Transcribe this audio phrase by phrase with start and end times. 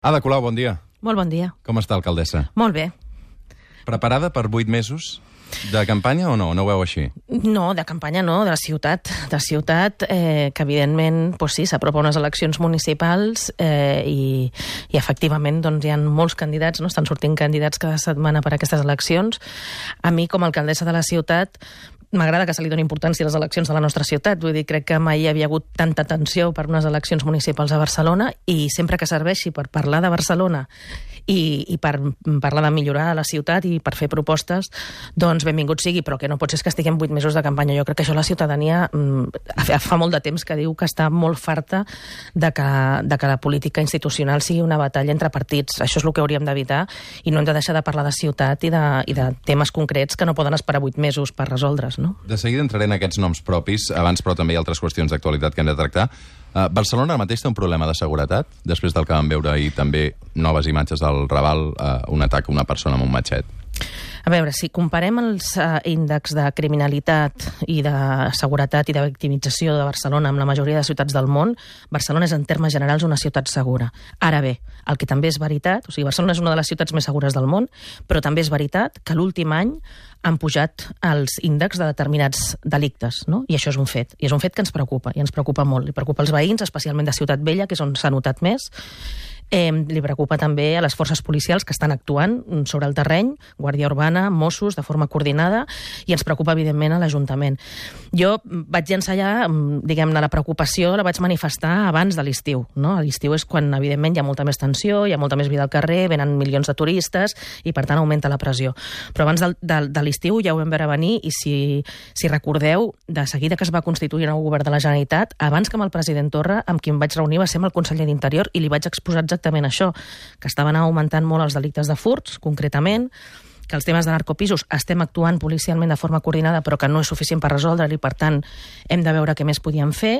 [0.00, 0.78] Ada Colau, bon dia.
[1.04, 1.50] Molt bon dia.
[1.60, 2.46] Com està, alcaldessa?
[2.56, 2.86] Molt bé.
[3.84, 5.18] Preparada per vuit mesos
[5.68, 6.54] de campanya o no?
[6.56, 7.10] No ho veu així?
[7.28, 9.10] No, de campanya no, de la ciutat.
[9.28, 14.48] De ciutat, eh, que evidentment, pues sí, s'apropa unes eleccions municipals eh, i,
[14.88, 16.88] i efectivament doncs, hi ha molts candidats, no?
[16.88, 19.36] estan sortint candidats cada setmana per a aquestes eleccions.
[20.00, 21.60] A mi, com a alcaldessa de la ciutat,
[22.12, 24.40] m'agrada que se li doni importància a les eleccions de la nostra ciutat.
[24.42, 27.78] Vull dir, crec que mai hi havia hagut tanta tensió per unes eleccions municipals a
[27.78, 30.66] Barcelona i sempre que serveixi per parlar de Barcelona
[31.26, 31.96] i, i per
[32.42, 34.70] parlar de millorar la ciutat i per fer propostes,
[35.14, 37.76] doncs benvingut sigui, però que no pot ser que estiguem vuit mesos de campanya.
[37.78, 39.30] Jo crec que això la ciutadania mm,
[39.80, 41.84] fa molt de temps que diu que està molt farta
[42.34, 42.68] de que,
[43.04, 45.80] de que la política institucional sigui una batalla entre partits.
[45.80, 46.86] Això és el que hauríem d'evitar
[47.24, 50.16] i no hem de deixar de parlar de ciutat i de, i de temes concrets
[50.16, 52.16] que no poden esperar vuit mesos per resoldre's no?
[52.26, 55.54] De seguida entraré en aquests noms propis, abans però també hi ha altres qüestions d'actualitat
[55.54, 56.08] que hem de tractar.
[56.50, 59.70] Uh, Barcelona ara mateix té un problema de seguretat, després del que vam veure ahir
[59.76, 63.46] també noves imatges del Raval, uh, un atac a una persona amb un matxet.
[64.20, 67.94] A veure, si comparem els uh, índexs de criminalitat i de
[68.36, 71.54] seguretat i de victimització de Barcelona amb la majoria de ciutats del món,
[71.94, 73.88] Barcelona és en termes generals una ciutat segura.
[74.20, 74.58] Ara bé,
[74.90, 77.36] el que també és veritat, o sigui, Barcelona és una de les ciutats més segures
[77.36, 77.70] del món,
[78.10, 79.76] però també és veritat que l'últim any
[80.22, 83.44] han pujat els índexs de determinats delictes, no?
[83.48, 84.14] I això és un fet.
[84.18, 85.88] I és un fet que ens preocupa, i ens preocupa molt.
[85.88, 88.70] I preocupa els veïns, especialment de Ciutat Vella, que és on s'ha notat més,
[89.50, 92.38] Eh, li preocupa també a les forces policials que estan actuant
[92.70, 95.64] sobre el terreny, Guàrdia Urbana, Mossos, de forma coordinada,
[96.06, 97.58] i ens preocupa, evidentment, a l'Ajuntament.
[98.14, 102.62] Jo vaig llançar ja, diguem-ne, la preocupació la vaig manifestar abans de l'estiu.
[102.76, 102.94] No?
[102.94, 105.66] A l'estiu és quan, evidentment, hi ha molta més tensió, hi ha molta més vida
[105.66, 107.34] al carrer, venen milions de turistes,
[107.64, 108.76] i, per tant, augmenta la pressió.
[109.16, 111.54] Però abans de, de, de l'estiu ja ho vam veure venir, i si,
[112.14, 115.70] si recordeu, de seguida que es va constituir el nou govern de la Generalitat, abans
[115.70, 118.08] que amb el president Torra, amb qui em vaig reunir, va ser amb el conseller
[118.08, 119.92] d'Interior, i li vaig exposar exactament això,
[120.40, 123.08] que estaven augmentant molt els delictes de furts, concretament,
[123.70, 127.10] que els temes de narcopisos estem actuant policialment de forma coordinada però que no és
[127.12, 128.40] suficient per resoldre-li, per tant
[128.90, 130.16] hem de veure què més podíem fer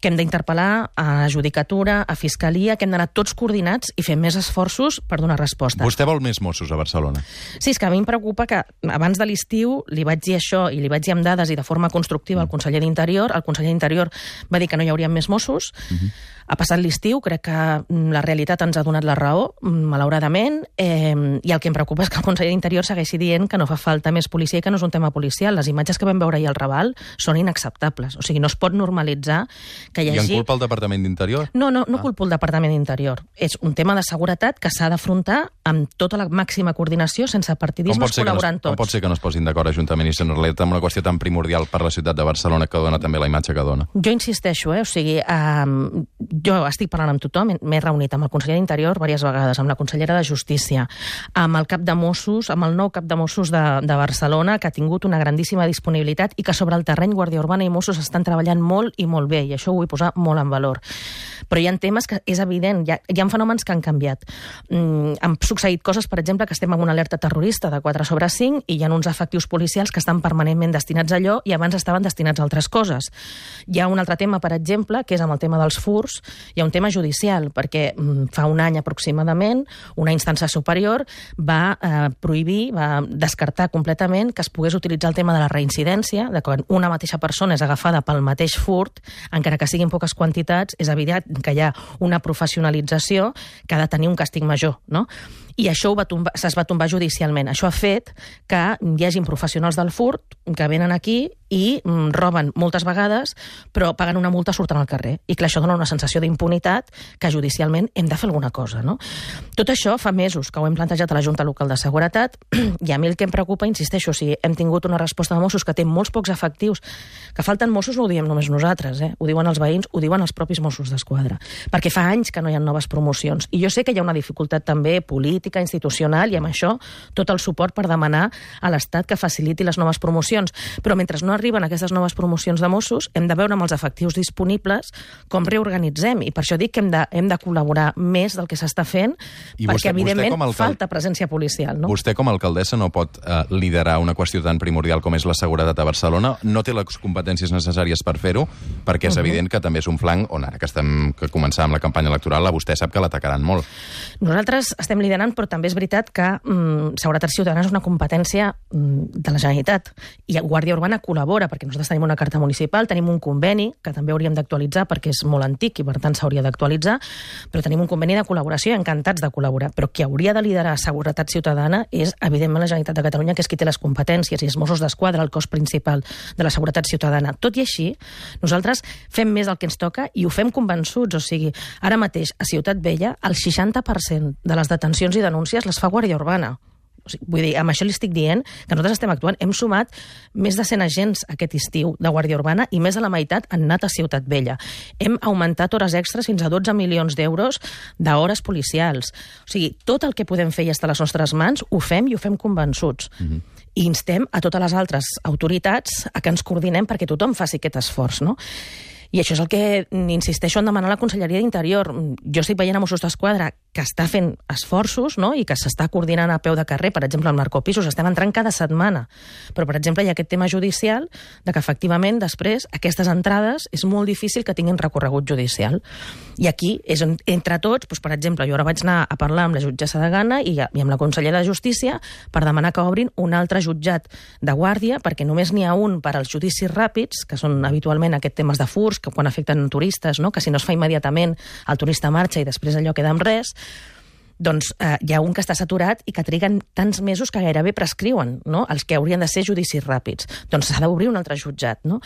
[0.00, 4.36] que hem d'interpel·lar a Judicatura, a Fiscalia, que hem d'anar tots coordinats i fer més
[4.38, 5.84] esforços per donar resposta.
[5.84, 7.22] Vostè vol més Mossos a Barcelona?
[7.58, 8.62] Sí, és que a mi em preocupa que
[8.92, 11.66] abans de l'estiu li vaig dir això i li vaig dir amb dades i de
[11.66, 13.34] forma constructiva al conseller d'Interior.
[13.34, 14.12] El conseller d'Interior
[14.52, 15.72] va dir que no hi haurien més Mossos.
[15.90, 16.10] Uh -huh.
[16.46, 17.52] Ha passat l'estiu, crec que
[17.88, 21.74] mm, la realitat ens ha donat la raó, mm, malauradament, eh, i el que em
[21.74, 24.62] preocupa és que el conseller d'Interior segueixi dient que no fa falta més policia i
[24.62, 25.56] que no és un tema policial.
[25.56, 28.16] Les imatges que vam veure ahir al Raval són inacceptables.
[28.16, 29.48] O sigui, no es pot normalitzar
[29.96, 30.20] que hi hagi...
[30.20, 31.50] I en culpa el Departament d'Interior?
[31.56, 32.02] No, no, no ah.
[32.04, 33.24] culpa el Departament d'Interior.
[33.34, 38.14] És un tema de seguretat que s'ha d'afrontar amb tota la màxima coordinació, sense partidismes,
[38.14, 38.76] col·laborant no, tots.
[38.76, 41.18] Com pot ser que no es posin d'acord Ajuntament i Generalitat amb una qüestió tan
[41.18, 43.88] primordial per la ciutat de Barcelona que dona també la imatge que dona?
[43.94, 44.84] Jo insisteixo, eh?
[44.84, 46.04] o sigui, eh,
[46.46, 49.76] jo estic parlant amb tothom, m'he reunit amb el conseller d'Interior diverses vegades, amb la
[49.76, 50.86] consellera de Justícia,
[51.34, 54.68] amb el cap de Mossos, amb el nou cap de Mossos de, de Barcelona, que
[54.68, 58.24] ha tingut una grandíssima disponibilitat i que sobre el terreny Guàrdia Urbana i Mossos estan
[58.24, 60.82] treballant molt i molt bé, i això ho vull posar molt en valor.
[61.46, 64.24] Però hi ha temes que és evident, hi ha, hi ha fenòmens que han canviat.
[64.70, 68.28] Mm, han succeït coses, per exemple, que estem en una alerta terrorista de 4 sobre
[68.28, 71.76] 5 i hi ha uns efectius policials que estan permanentment destinats a allò i abans
[71.78, 73.10] estaven destinats a altres coses.
[73.66, 76.20] Hi ha un altre tema, per exemple, que és amb el tema dels furs,
[76.54, 79.64] hi ha un tema judicial, perquè mm, fa un any aproximadament
[79.96, 81.04] una instància superior
[81.38, 86.28] va eh, prohibir, va descartar completament que es pogués utilitzar el tema de la reincidència,
[86.32, 90.76] de quan una mateixa persona és agafada pel mateix furt, encara que siguin poques quantitats,
[90.80, 93.32] és evident que hi ha una professionalització
[93.66, 95.06] que ha de tenir un càstig major, no?
[95.56, 97.48] I això va tombar, es va tombar judicialment.
[97.48, 98.12] Això ha fet
[98.48, 103.34] que hi hagin professionals del furt que venen aquí i mm, roben moltes vegades,
[103.72, 105.16] però paguen una multa surten al carrer.
[105.26, 106.90] I clar, això dona una sensació d'impunitat
[107.22, 108.82] que judicialment hem de fer alguna cosa.
[108.82, 108.96] No?
[109.56, 112.36] Tot això fa mesos que ho hem plantejat a la Junta Local de Seguretat
[112.86, 115.64] i a mi el que em preocupa, insisteixo, si hem tingut una resposta de Mossos
[115.64, 116.82] que té molts pocs efectius,
[117.34, 119.12] que falten Mossos no ho diem només nosaltres, eh?
[119.18, 121.38] ho diuen els veïns, ho diuen els propis Mossos d'Esquadra,
[121.70, 123.46] perquè fa anys que no hi ha noves promocions.
[123.54, 126.76] I jo sé que hi ha una dificultat també política política, institucional, i amb això
[127.14, 130.52] tot el suport per demanar a l'Estat que faciliti les noves promocions.
[130.82, 134.14] Però mentre no arriben aquestes noves promocions de Mossos, hem de veure amb els efectius
[134.14, 134.92] disponibles
[135.28, 138.56] com reorganitzem, i per això dic que hem de, hem de col·laborar més del que
[138.56, 139.14] s'està fent,
[139.56, 140.56] I perquè, vostè, evidentment, vostè alcal...
[140.66, 141.78] falta presència policial.
[141.80, 141.88] No?
[141.88, 145.36] Vostè, com a alcaldessa, no pot eh, liderar una qüestió tan primordial com és la
[145.38, 148.46] seguretat a Barcelona, no té les competències necessàries per fer-ho,
[148.84, 149.26] perquè és uh -huh.
[149.26, 152.08] evident que també és un flanc on ara que estem que començar amb la campanya
[152.08, 153.64] electoral, a vostè sap que l'atacaran molt.
[154.20, 159.20] Nosaltres estem liderant però també és veritat que mm, Seguretat Ciutadana és una competència mm,
[159.20, 159.92] de la Generalitat
[160.26, 164.14] i Guàrdia Urbana col·labora, perquè nosaltres tenim una carta municipal, tenim un conveni, que també
[164.14, 166.96] hauríem d'actualitzar perquè és molt antic i per tant s'hauria d'actualitzar,
[167.52, 169.72] però tenim un conveni de col·laboració i encantats de col·laborar.
[169.76, 173.50] Però qui hauria de liderar Seguretat Ciutadana és, evidentment, la Generalitat de Catalunya, que és
[173.50, 176.04] qui té les competències i els Mossos d'Esquadra, el cos principal
[176.36, 177.34] de la Seguretat Ciutadana.
[177.38, 177.90] Tot i així,
[178.42, 178.82] nosaltres
[179.12, 182.48] fem més el que ens toca i ho fem convençuts, o sigui, ara mateix a
[182.48, 186.54] Ciutat Vella el 60% de les detencions i denúncies les fa Guàrdia Urbana.
[187.06, 189.38] O sigui, vull dir, amb això li estic dient que nosaltres estem actuant.
[189.42, 189.92] Hem sumat
[190.34, 193.66] més de 100 agents aquest estiu de Guàrdia Urbana i més de la meitat han
[193.68, 194.58] anat a Ciutat Vella.
[194.98, 197.60] Hem augmentat hores extres fins a 12 milions d'euros
[197.98, 199.12] d'hores policials.
[199.46, 202.10] O sigui, tot el que podem fer i està a les nostres mans ho fem
[202.10, 203.10] i ho fem convençuts.
[203.20, 203.40] Mm -hmm.
[203.76, 207.76] I instem a totes les altres autoritats a que ens coordinem perquè tothom faci aquest
[207.76, 208.36] esforç, no?
[209.12, 211.92] I això és el que insisteixo en demanar a la Conselleria d'Interior.
[212.24, 215.34] Jo estic veient a Mossos d'Esquadra que està fent esforços no?
[215.36, 218.52] i que s'està coordinant a peu de carrer, per exemple, amb narcopisos, estem entrant cada
[218.54, 219.04] setmana.
[219.54, 221.10] Però, per exemple, hi ha aquest tema judicial
[221.44, 225.82] de que, efectivament, després, aquestes entrades és molt difícil que tinguin recorregut judicial.
[226.40, 229.46] I aquí, és on, entre tots, doncs, per exemple, jo ara vaig anar a parlar
[229.48, 232.00] amb la jutgessa de Gana i, i amb la consellera de Justícia
[232.32, 234.08] per demanar que obrin un altre jutjat
[234.40, 238.40] de guàrdia, perquè només n'hi ha un per als judicis ràpids, que són habitualment aquests
[238.40, 240.32] temes de furs, que quan afecten turistes, no?
[240.32, 243.54] que si no es fa immediatament el turista marxa i després allò queda amb res,
[244.38, 247.72] doncs eh, hi ha un que està saturat i que triguen tants mesos que gairebé
[247.76, 248.64] prescriuen, no?
[248.72, 250.28] els que haurien de ser judicis ràpids.
[250.52, 251.80] Doncs s'ha d'obrir un altre jutjat.
[251.88, 252.00] No?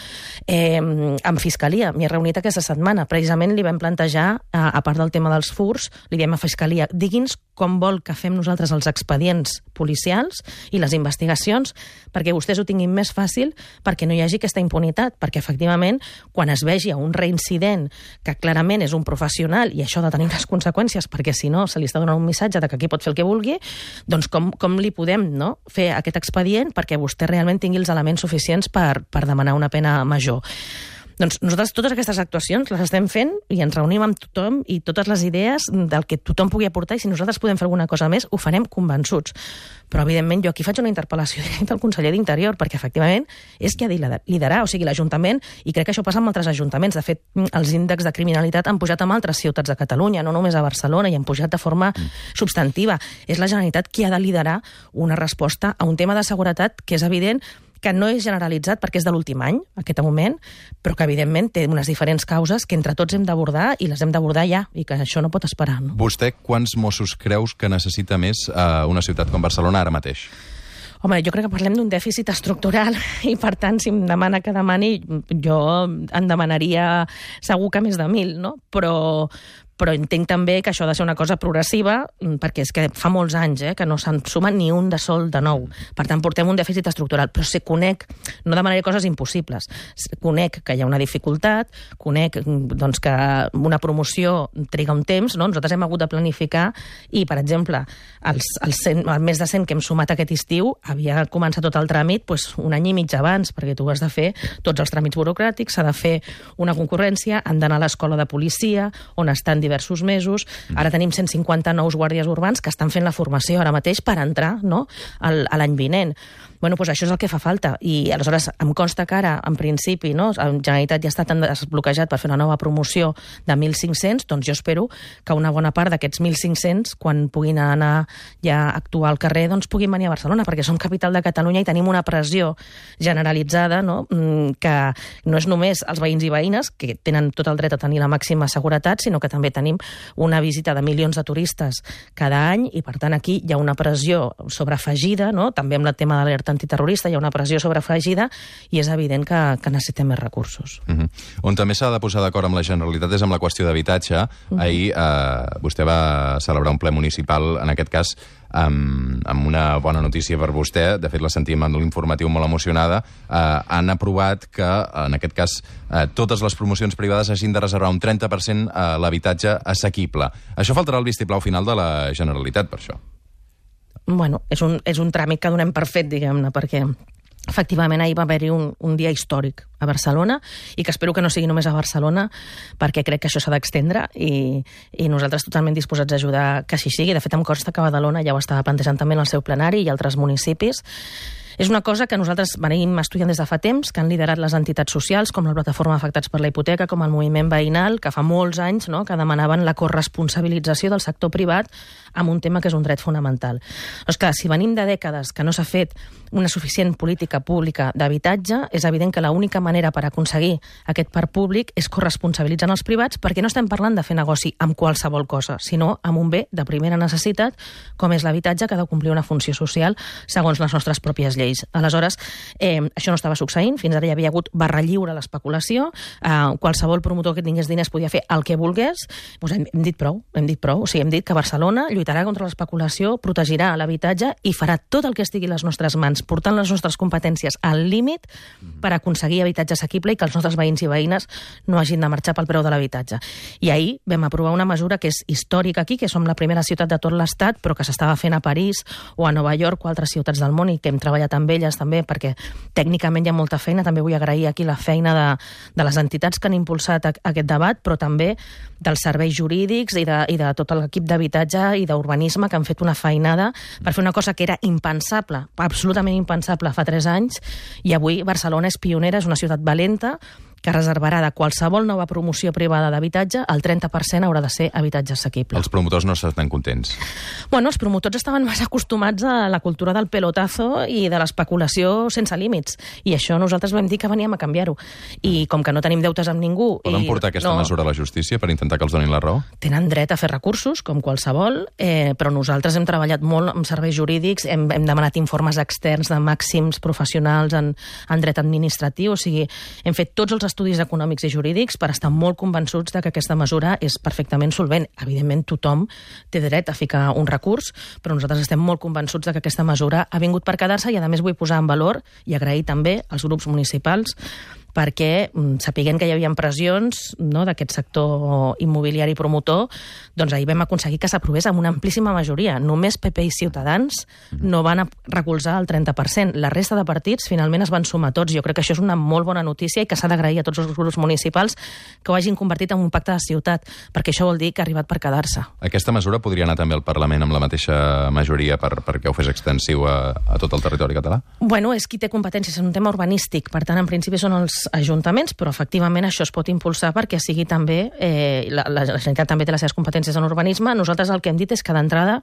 [0.46, 5.00] Eh, amb Fiscalia, m'hi he reunit aquesta setmana, precisament li vam plantejar, eh, a part
[5.00, 8.88] del tema dels furs, li diem a Fiscalia, digui'ns com vol que fem nosaltres els
[8.88, 10.40] expedients policials
[10.72, 11.74] i les investigacions
[12.14, 13.52] perquè vostès ho tinguin més fàcil
[13.84, 16.00] perquè no hi hagi aquesta impunitat, perquè efectivament
[16.32, 17.88] quan es vegi un reincident
[18.24, 21.66] que clarament és un professional i això ha de tenir unes conseqüències perquè si no
[21.68, 23.58] se li està donant un missatge de que aquí pot fer el que vulgui,
[24.08, 28.24] doncs com, com li podem no, fer aquest expedient perquè vostè realment tingui els elements
[28.24, 30.40] suficients per, per demanar una pena major.
[31.20, 35.08] Doncs nosaltres totes aquestes actuacions les estem fent i ens reunim amb tothom i totes
[35.10, 38.24] les idees del que tothom pugui aportar i si nosaltres podem fer alguna cosa més
[38.30, 39.36] ho farem convençuts.
[39.92, 43.28] Però, evidentment, jo aquí faig una interpel·lació directa al conseller d'Interior perquè, efectivament,
[43.60, 46.48] és qui ha de liderar, o sigui, l'Ajuntament, i crec que això passa amb altres
[46.48, 46.96] ajuntaments.
[46.96, 50.56] De fet, els índexs de criminalitat han pujat en altres ciutats de Catalunya, no només
[50.56, 52.12] a Barcelona, i han pujat de forma mm.
[52.32, 52.96] substantiva.
[53.28, 54.62] És la Generalitat qui ha de liderar
[54.94, 57.44] una resposta a un tema de seguretat que és evident
[57.80, 60.36] que no és generalitzat perquè és de l'últim any, aquest moment,
[60.84, 64.12] però que evidentment té unes diferents causes que entre tots hem d'abordar i les hem
[64.14, 65.80] d'abordar ja, i que això no pot esperar.
[65.84, 65.96] No?
[66.00, 70.28] Vostè quants Mossos creus que necessita més a una ciutat com Barcelona ara mateix?
[71.00, 72.96] Home, jo crec que parlem d'un dèficit estructural
[73.30, 74.98] i, per tant, si em demana que demani,
[75.32, 77.06] jo en demanaria
[77.40, 78.58] segur que més de mil, no?
[78.72, 78.92] Però,
[79.80, 82.88] però entenc també que això ha de ser una cosa progressiva, mm, perquè és que
[82.92, 85.66] fa molts anys eh, que no se'n suma ni un de sol de nou.
[85.96, 88.04] Per tant, portem un dèficit estructural, però si conec,
[88.44, 89.68] no demanaré coses impossibles,
[90.20, 93.14] conec que hi ha una dificultat, conec mm, doncs, que
[93.56, 95.48] una promoció triga un temps, no?
[95.48, 96.70] nosaltres hem hagut de planificar
[97.10, 97.84] i, per exemple,
[98.28, 101.78] els, els, 100, el més de 100 que hem sumat aquest estiu havia començat tot
[101.80, 104.28] el tràmit doncs, un any i mig abans, perquè tu has de fer
[104.66, 106.14] tots els tràmits burocràtics, s'ha de fer
[106.60, 110.46] una concurrència, han d'anar a l'escola de policia, on estan diversos mesos.
[110.74, 114.56] Ara tenim 150 nous guàrdies urbans que estan fent la formació ara mateix per entrar
[114.66, 114.86] no,
[115.22, 116.16] a l'any vinent.
[116.60, 117.74] Bueno, doncs això és el que fa falta.
[117.80, 122.10] I aleshores em consta que ara, en principi, no, la Generalitat ja està tan desbloquejat
[122.10, 123.14] per fer una nova promoció
[123.48, 124.88] de 1.500, doncs jo espero
[125.24, 128.06] que una bona part d'aquests 1.500, quan puguin anar
[128.44, 131.64] ja a actuar al carrer, doncs puguin venir a Barcelona, perquè som capital de Catalunya
[131.64, 132.52] i tenim una pressió
[133.00, 134.76] generalitzada, no?, mm, que
[135.24, 138.10] no és només els veïns i veïnes, que tenen tot el dret a tenir la
[138.12, 139.80] màxima seguretat, sinó que també tenim
[140.16, 141.80] una visita de milions de turistes
[142.14, 145.96] cada any i, per tant, aquí hi ha una pressió sobreafegida, no?, també amb el
[145.96, 148.28] tema de l'alerta antiterrorista, hi ha una pressió sobreafegida
[148.70, 150.80] i és evident que, que necessitem més recursos.
[150.88, 151.08] Uh -huh.
[151.42, 154.16] On també s'ha de posar d'acord amb la Generalitat és amb la qüestió d'habitatge.
[154.16, 154.62] Uh -huh.
[154.62, 158.16] Ahir eh, vostè va celebrar un ple municipal, en aquest cas
[158.50, 163.02] amb, amb una bona notícia per vostè, de fet la sentim en l'informatiu molt emocionada,
[163.28, 164.70] eh, han aprovat que,
[165.04, 169.58] en aquest cas, eh, totes les promocions privades hagin de reservar un 30% a l'habitatge
[169.64, 170.30] assequible.
[170.56, 172.98] Això faltarà el vistiplau final de la Generalitat, per això
[174.16, 176.84] bueno, és un, és un tràmit que donem per fet, diguem-ne, perquè
[177.48, 180.38] efectivament ahir va haver-hi un, un dia històric a Barcelona
[180.76, 182.26] i que espero que no sigui només a Barcelona
[182.78, 184.60] perquè crec que això s'ha d'extendre i,
[184.92, 187.16] i nosaltres totalment disposats a ajudar que així sigui.
[187.16, 189.82] De fet, em consta que Badalona ja ho estava plantejant també en el seu plenari
[189.82, 190.84] i altres municipis
[191.60, 194.54] És una cosa que nosaltres venim estudiant des de fa temps, que han liderat les
[194.56, 198.22] entitats socials, com la Plataforma Afectats per la Hipoteca, com el moviment veïnal, que fa
[198.24, 201.68] molts anys no, que demanaven la corresponsabilització del sector privat
[202.14, 203.60] amb un tema que és un dret fonamental.
[204.08, 205.92] Doncs clar, si venim de dècades que no s'ha fet
[206.32, 210.54] una suficient política pública d'habitatge, és evident que l'única manera per aconseguir
[210.88, 214.78] aquest parc públic és corresponsabilitzant els privats, perquè no estem parlant de fer negoci amb
[214.80, 217.52] qualsevol cosa, sinó amb un bé de primera necessitat,
[218.00, 221.49] com és l'habitatge, que ha de complir una funció social segons les nostres pròpies lleis.
[221.72, 222.18] Aleshores,
[222.58, 225.90] eh, això no estava succeint, fins ara hi havia hagut barra lliure a l'especulació,
[226.22, 229.06] eh, qualsevol promotor que tingués diners podia fer el que volgués,
[229.40, 232.24] doncs hem, hem dit prou, hem dit prou, o sigui, hem dit que Barcelona lluitarà
[232.24, 236.56] contra l'especulació, protegirà l'habitatge i farà tot el que estigui a les nostres mans, portant
[236.56, 238.26] les nostres competències al límit
[238.80, 241.26] per aconseguir habitatge assequible i que els nostres veïns i veïnes
[241.66, 243.20] no hagin de marxar pel preu de l'habitatge.
[243.60, 246.90] I ahir vam aprovar una mesura que és històrica aquí, que som la primera ciutat
[246.90, 248.84] de tot l'Estat, però que s'estava fent a París
[249.16, 251.78] o a Nova York o altres ciutats del món i que hem treballat amb elles
[251.80, 252.34] també perquè
[252.76, 253.84] tècnicament hi ha molta feina.
[253.86, 255.26] També vull agrair aquí la feina de,
[255.76, 258.34] de les entitats que han impulsat a, aquest debat, però també
[258.80, 262.84] dels serveis jurídics i de, i de tot l'equip d'habitatge i d'urbanisme que han fet
[262.84, 263.50] una feinada
[263.84, 267.40] per fer una cosa que era impensable, absolutament impensable fa tres anys,
[267.84, 270.16] i avui Barcelona és pionera, és una ciutat valenta,
[270.60, 275.58] que reservarà de qualsevol nova promoció privada d'habitatge, el 30% haurà de ser habitatge assequible.
[275.58, 276.92] Els promotors no estan contents.
[277.50, 282.36] Bueno, els promotors estaven més acostumats a la cultura del pelotazo i de l'especulació sense
[282.36, 282.76] límits.
[283.04, 284.76] I això nosaltres vam dir que veníem a canviar-ho.
[285.22, 286.70] I com que no tenim deutes amb ningú...
[286.84, 287.08] Poden i...
[287.08, 289.40] portar aquesta no, mesura a la justícia per intentar que els donin la raó?
[289.62, 293.96] Tenen dret a fer recursos, com qualsevol, eh, però nosaltres hem treballat molt amb serveis
[293.96, 297.72] jurídics, hem, hem demanat informes externs de màxims professionals en,
[298.10, 299.46] en dret administratiu, o sigui,
[299.84, 303.36] hem fet tots els estudis econòmics i jurídics per estar molt convençuts de que aquesta
[303.38, 304.88] mesura és perfectament solvent.
[305.00, 305.86] Evidentment, tothom
[306.30, 310.06] té dret a ficar un recurs, però nosaltres estem molt convençuts de que aquesta mesura
[310.10, 313.24] ha vingut per quedar-se i, a més, vull posar en valor i agrair també als
[313.28, 314.16] grups municipals
[314.74, 319.68] perquè mm, sapiguem que hi havia pressions no, d'aquest sector immobiliari promotor,
[320.16, 322.58] doncs ahir vam aconseguir que s'aprovés amb una amplíssima majoria.
[322.62, 324.04] Només PP i Ciutadans
[324.38, 326.38] no van recolzar el 30%.
[326.40, 328.34] La resta de partits finalment es van sumar tots.
[328.34, 330.62] Jo crec que això és una molt bona notícia i que s'ha d'agrair a tots
[330.62, 331.56] els grups municipals
[332.02, 334.66] que ho hagin convertit en un pacte de ciutat, perquè això vol dir que ha
[334.66, 335.44] arribat per quedar-se.
[335.66, 339.28] Aquesta mesura podria anar també al Parlament amb la mateixa majoria per, perquè ho fes
[339.30, 341.20] extensiu a, a tot el territori català?
[341.40, 344.59] Bueno, és qui té competències, és un tema urbanístic, per tant, en principi són els
[344.76, 349.46] ajuntaments, però efectivament això es pot impulsar perquè sigui també, eh, la, la Generalitat també
[349.46, 350.74] té les seves competències en urbanisme.
[350.74, 352.20] Nosaltres el que hem dit és que d'entrada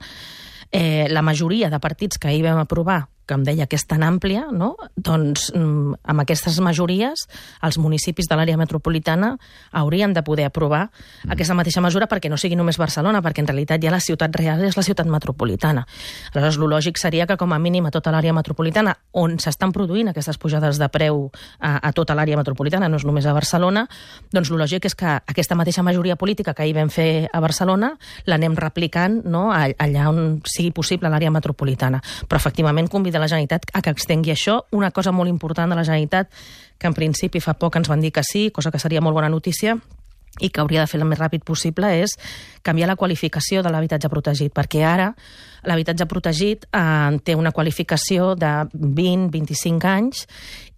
[0.72, 4.02] eh, la majoria de partits que ahir vam aprovar que em deia que és tan
[4.06, 4.72] àmplia, no?
[4.96, 7.26] doncs mm, amb aquestes majories
[7.62, 9.34] els municipis de l'àrea metropolitana
[9.76, 11.32] haurien de poder aprovar mm.
[11.36, 14.64] aquesta mateixa mesura perquè no sigui només Barcelona, perquè en realitat ja la ciutat real
[14.64, 15.84] és la ciutat metropolitana.
[16.32, 20.10] Aleshores, el lògic seria que com a mínim a tota l'àrea metropolitana, on s'estan produint
[20.10, 21.28] aquestes pujades de preu
[21.60, 23.84] a, a tota l'àrea metropolitana, no és només a Barcelona,
[24.32, 27.92] doncs el lògic és que aquesta mateixa majoria política que ahir vam fer a Barcelona
[28.26, 29.48] l'anem replicant no?
[29.52, 32.00] allà on sigui possible l'àrea metropolitana.
[32.28, 34.62] Però efectivament convida de la Generalitat a que extengui això.
[34.72, 36.30] Una cosa molt important de la Generalitat,
[36.78, 39.28] que en principi fa poc ens van dir que sí, cosa que seria molt bona
[39.28, 39.76] notícia,
[40.40, 42.14] i que hauria de fer el més ràpid possible és
[42.62, 45.12] canviar la qualificació de l'habitatge protegit, perquè ara
[45.64, 50.26] l'habitatge protegit eh, té una qualificació de 20-25 anys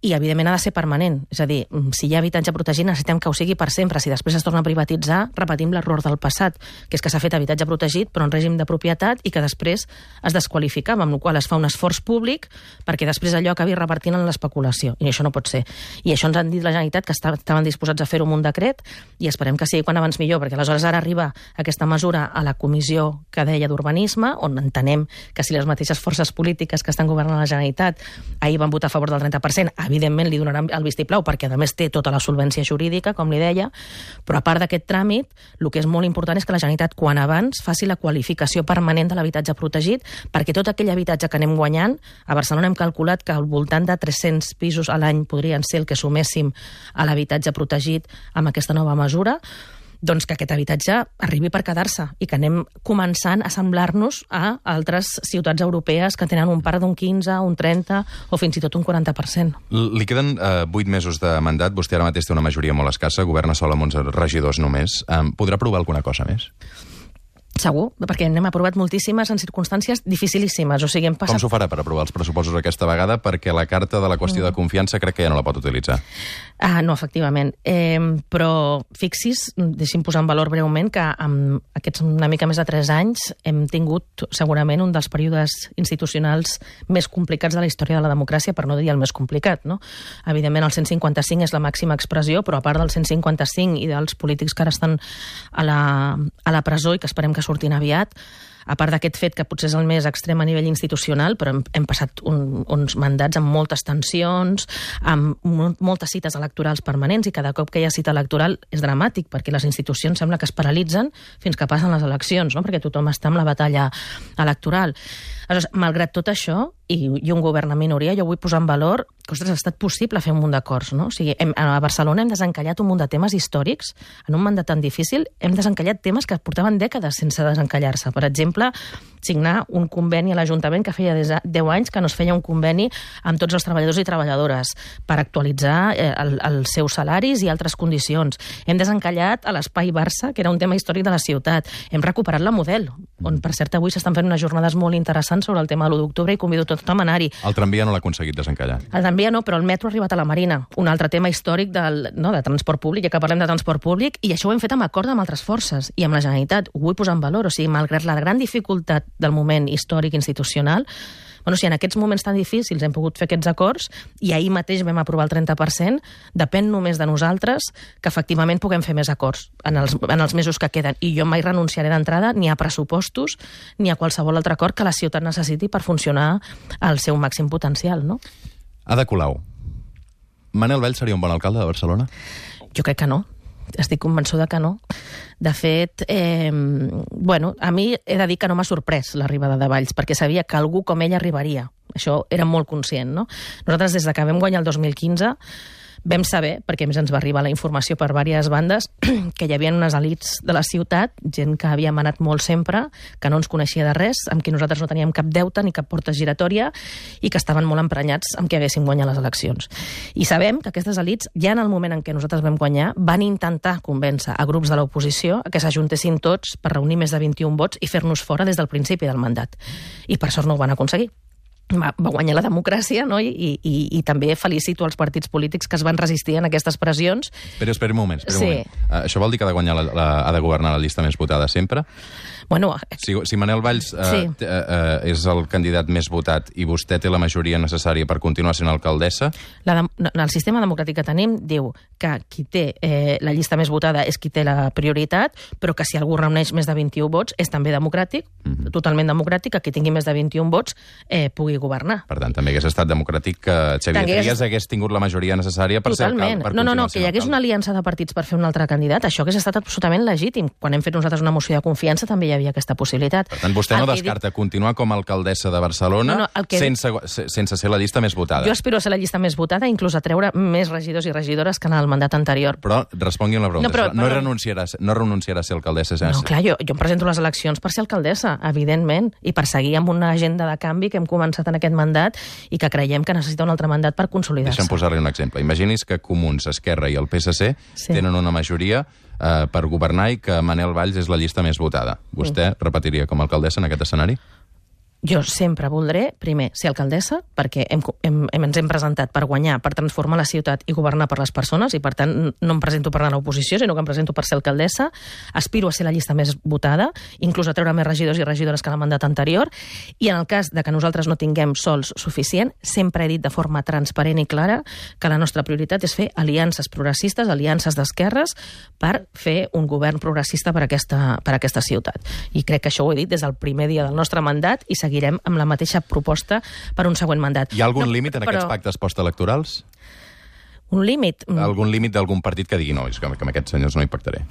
[0.01, 1.19] i, evidentment, ha de ser permanent.
[1.29, 3.99] És a dir, mm, si hi ha habitatge protegit, necessitem que ho sigui per sempre.
[3.99, 6.57] Si després es torna a privatitzar, repetim l'error del passat,
[6.89, 9.87] que és que s'ha fet habitatge protegit, però en règim de propietat, i que després
[10.23, 12.49] es desqualificava, amb la qual es fa un esforç públic
[12.83, 14.95] perquè després allò acabi revertint en l'especulació.
[14.99, 15.65] I això no pot ser.
[16.03, 18.81] I això ens han dit la Generalitat que estaven disposats a fer-ho amb un decret
[19.19, 22.55] i esperem que sigui quan abans millor, perquè aleshores ara arriba aquesta mesura a la
[22.55, 27.37] comissió que deia d'urbanisme, on entenem que si les mateixes forces polítiques que estan governant
[27.37, 27.99] la Generalitat
[28.39, 31.75] ahir van votar a favor del 30%, evidentment li donaran el vistiplau perquè a més
[31.75, 33.69] té tota la solvència jurídica, com li deia,
[34.25, 35.27] però a part d'aquest tràmit,
[35.59, 39.11] el que és molt important és que la Generalitat quan abans faci la qualificació permanent
[39.11, 43.35] de l'habitatge protegit perquè tot aquell habitatge que anem guanyant, a Barcelona hem calculat que
[43.35, 46.53] al voltant de 300 pisos a l'any podrien ser el que suméssim
[46.93, 49.39] a l'habitatge protegit amb aquesta nova mesura,
[50.01, 55.13] doncs que aquest habitatge arribi per quedar-se i que anem començant a semblar-nos a altres
[55.27, 58.85] ciutats europees que tenen un parc d'un 15, un 30 o fins i tot un
[58.85, 59.65] 40%.
[59.71, 63.27] Li queden eh, 8 mesos de mandat, vostè ara mateix té una majoria molt escassa,
[63.27, 65.01] governa sol amb 11 regidors només.
[65.07, 66.49] Eh, podrà provar alguna cosa més?
[67.59, 70.85] Segur, perquè n'hem aprovat moltíssimes en circumstàncies dificilíssimes.
[70.85, 71.35] O sigui, hem passat...
[71.35, 73.17] Com s'ho farà per aprovar els pressupostos aquesta vegada?
[73.21, 75.99] Perquè la carta de la qüestió de confiança crec que ja no la pot utilitzar.
[76.63, 77.51] Ah, no, efectivament.
[77.67, 77.99] Eh,
[78.31, 82.93] però fixis, deixi'm posar en valor breument que amb aquests una mica més de 3
[82.95, 86.55] anys hem tingut segurament un dels períodes institucionals
[86.87, 89.67] més complicats de la història de la democràcia, per no dir el més complicat.
[89.67, 89.81] No?
[90.29, 94.55] Evidentment, el 155 és la màxima expressió, però a part del 155 i dels polítics
[94.55, 94.97] que ara estan
[95.51, 95.81] a la,
[96.15, 98.13] a la presó i que esperem que surtin aviat,
[98.65, 101.61] a part d'aquest fet que potser és el més extrem a nivell institucional, però hem,
[101.77, 104.67] hem passat un, uns mandats amb moltes tensions,
[105.01, 105.39] amb
[105.79, 109.53] moltes cites electorals permanents, i cada cop que hi ha cita electoral és dramàtic, perquè
[109.53, 112.65] les institucions sembla que es paralitzen fins que passen les eleccions, no?
[112.65, 113.89] perquè tothom està amb la batalla
[114.39, 114.95] electoral.
[115.47, 119.05] Aleshores, malgrat tot això, i, i un govern en minoria, jo vull posar en valor
[119.25, 120.91] que ostres, ha estat possible fer un munt d'acords.
[120.97, 121.07] No?
[121.07, 123.93] O sigui, hem, a Barcelona hem desencallat un munt de temes històrics.
[124.27, 128.11] En un mandat tan difícil hem desencallat temes que portaven dècades sense desencallar-se.
[128.11, 128.50] Per exemple,
[129.21, 132.33] signar un conveni a l'Ajuntament que feia des de 10 anys que no es feia
[132.33, 132.89] un conveni
[133.23, 134.73] amb tots els treballadors i treballadores
[135.05, 138.39] per actualitzar eh, el, els seus salaris i altres condicions.
[138.65, 141.69] Hem desencallat a l'Espai Barça, que era un tema històric de la ciutat.
[141.91, 142.89] Hem recuperat la Model,
[143.23, 146.01] on, per cert, avui s'estan fent unes jornades molt interessants sobre el tema de l'1
[146.01, 147.29] d'octubre i convido tot a anar-hi.
[147.45, 148.79] El tramvia no l'ha aconseguit desencallar.
[148.91, 151.71] El tramvia no, però el metro ha arribat a la Marina, un altre tema històric
[151.71, 154.61] del, no, de transport públic, ja que parlem de transport públic, i això ho hem
[154.63, 156.71] fet amb acord amb altres forces i amb la Generalitat.
[156.73, 160.87] Ho vull posar en valor, o sigui, malgrat la gran dificultat del moment històric institucional,
[161.43, 163.87] bueno, si en aquests moments tan difícils hem pogut fer aquests acords
[164.21, 166.01] i ahir mateix vam aprovar el 30%,
[166.37, 167.71] depèn només de nosaltres
[168.01, 170.97] que efectivament puguem fer més acords en els, en els mesos que queden.
[171.01, 173.37] I jo mai renunciaré d'entrada ni a pressupostos
[173.77, 176.39] ni a qualsevol altre acord que la ciutat necessiti per funcionar
[176.79, 178.05] al seu màxim potencial.
[178.05, 178.19] No?
[178.85, 179.39] Ada Colau.
[180.53, 182.09] Manel Vell seria un bon alcalde de Barcelona?
[182.75, 183.25] Jo crec que no
[183.77, 184.79] estic convençuda que no.
[185.39, 189.69] De fet, eh, bueno, a mi he de dir que no m'ha sorprès l'arribada de
[189.71, 191.69] Valls, perquè sabia que algú com ell arribaria.
[191.95, 193.27] Això era molt conscient, no?
[193.65, 195.35] Nosaltres, des de que vam guanyar el 2015,
[196.03, 198.87] vam saber, perquè més ens va arribar la informació per diverses bandes,
[199.37, 202.87] que hi havia unes elites de la ciutat, gent que havia manat molt sempre,
[203.19, 205.89] que no ens coneixia de res, amb qui nosaltres no teníem cap deute ni cap
[205.91, 206.71] porta giratòria
[207.21, 209.69] i que estaven molt emprenyats amb que haguéssim guanyat les eleccions.
[210.15, 213.21] I sabem que aquestes elites, ja en el moment en què nosaltres vam guanyar, van
[213.25, 217.81] intentar convèncer a grups de l'oposició que s'ajuntessin tots per reunir més de 21 vots
[217.81, 219.57] i fer-nos fora des del principi del mandat.
[220.07, 221.11] I per sort no ho van aconseguir
[221.77, 223.19] va, guanyar la democràcia, no?
[223.21, 227.31] I, i, i també felicito els partits polítics que es van resistir en aquestes pressions.
[227.59, 228.43] Però espera un moment, espera sí.
[228.43, 228.75] un moment.
[228.89, 231.05] Uh, això vol dir que ha de, guanyar la, la, ha de governar la llista
[231.05, 231.85] més votada sempre?
[232.51, 234.25] Bueno, si, si Manel Valls uh, sí.
[234.27, 238.51] uh, uh, és el candidat més votat i vostè té la majoria necessària per continuar
[238.57, 239.31] sent alcaldessa...
[239.63, 241.69] La de, el sistema democràtic que tenim diu
[242.01, 245.85] que qui té eh, la llista més votada és qui té la prioritat, però que
[245.87, 248.53] si algú reuneix més de 21 vots és també democràtic, mhm.
[248.57, 248.71] -huh.
[248.71, 250.75] totalment democràtic, que qui tingui més de 21 vots
[251.09, 252.01] eh, pugui governar.
[252.09, 254.41] Per tant, també hagués estat democràtic que Xavier Trias hagués...
[254.47, 256.41] hagués tingut la majoria necessària per Totalment.
[256.41, 258.45] ser per No, no, no, que hi hagués una aliança de partits per fer un
[258.47, 260.49] altre candidat, això hagués estat absolutament legítim.
[260.59, 263.29] Quan hem fet nosaltres una moció de confiança també hi havia aquesta possibilitat.
[263.31, 264.35] Per tant, vostè el no descarta dic...
[264.35, 266.59] continuar com a alcaldessa de Barcelona no, no, que...
[266.59, 268.45] sense, sense ser la llista més votada.
[268.47, 271.59] Jo aspiro a ser la llista més votada, inclús a treure més regidors i regidores
[271.59, 272.57] que en el mandat anterior.
[272.61, 273.69] Però respongui la pregunta.
[273.69, 275.97] No, però, no, renunciarà, no renunciarà a ser alcaldessa?
[275.97, 276.17] Sense...
[276.17, 279.75] No, clar, jo, jo em presento les eleccions per ser alcaldessa, evidentment, i per seguir
[279.79, 282.17] amb una agenda de canvi que hem començat en aquest mandat
[282.49, 284.57] i que creiem que necessita un altre mandat per consolidar-se.
[284.57, 285.43] Deixa'm posar-li un exemple.
[285.43, 287.93] Imagini's que Comuns, Esquerra i el PSC sí.
[287.93, 288.85] tenen una majoria
[289.21, 291.99] eh, per governar i que Manel Valls és la llista més votada.
[292.15, 292.59] Vostè sí.
[292.63, 294.17] repetiria com a alcaldessa en aquest escenari?
[295.01, 299.55] Jo sempre voldré, primer, ser alcaldessa, perquè hem, hem, hem, ens hem presentat per guanyar,
[299.65, 302.91] per transformar la ciutat i governar per les persones, i per tant no em presento
[302.93, 304.91] per anar a l'oposició, sinó que em presento per ser alcaldessa.
[305.33, 308.69] Aspiro a ser la llista més votada, inclús a treure més regidors i regidores que
[308.69, 309.49] la mandat anterior,
[309.97, 313.33] i en el cas de que nosaltres no tinguem sols suficient, sempre he dit de
[313.33, 314.59] forma transparent i clara
[315.01, 318.35] que la nostra prioritat és fer aliances progressistes, aliances d'esquerres,
[318.77, 321.97] per fer un govern progressista per aquesta, per aquesta ciutat.
[322.37, 324.77] I crec que això ho he dit des del primer dia del nostre mandat i
[324.91, 326.41] seguirem amb la mateixa proposta
[326.75, 327.55] per un següent mandat.
[327.55, 328.35] Hi ha algun no, límit en però...
[328.35, 329.61] aquests pactes postelectorals?
[330.71, 331.25] Un límit?
[331.27, 331.39] Mm.
[331.43, 334.23] Algun límit d'algun partit que digui no, és que amb aquests senyors no hi pactaré?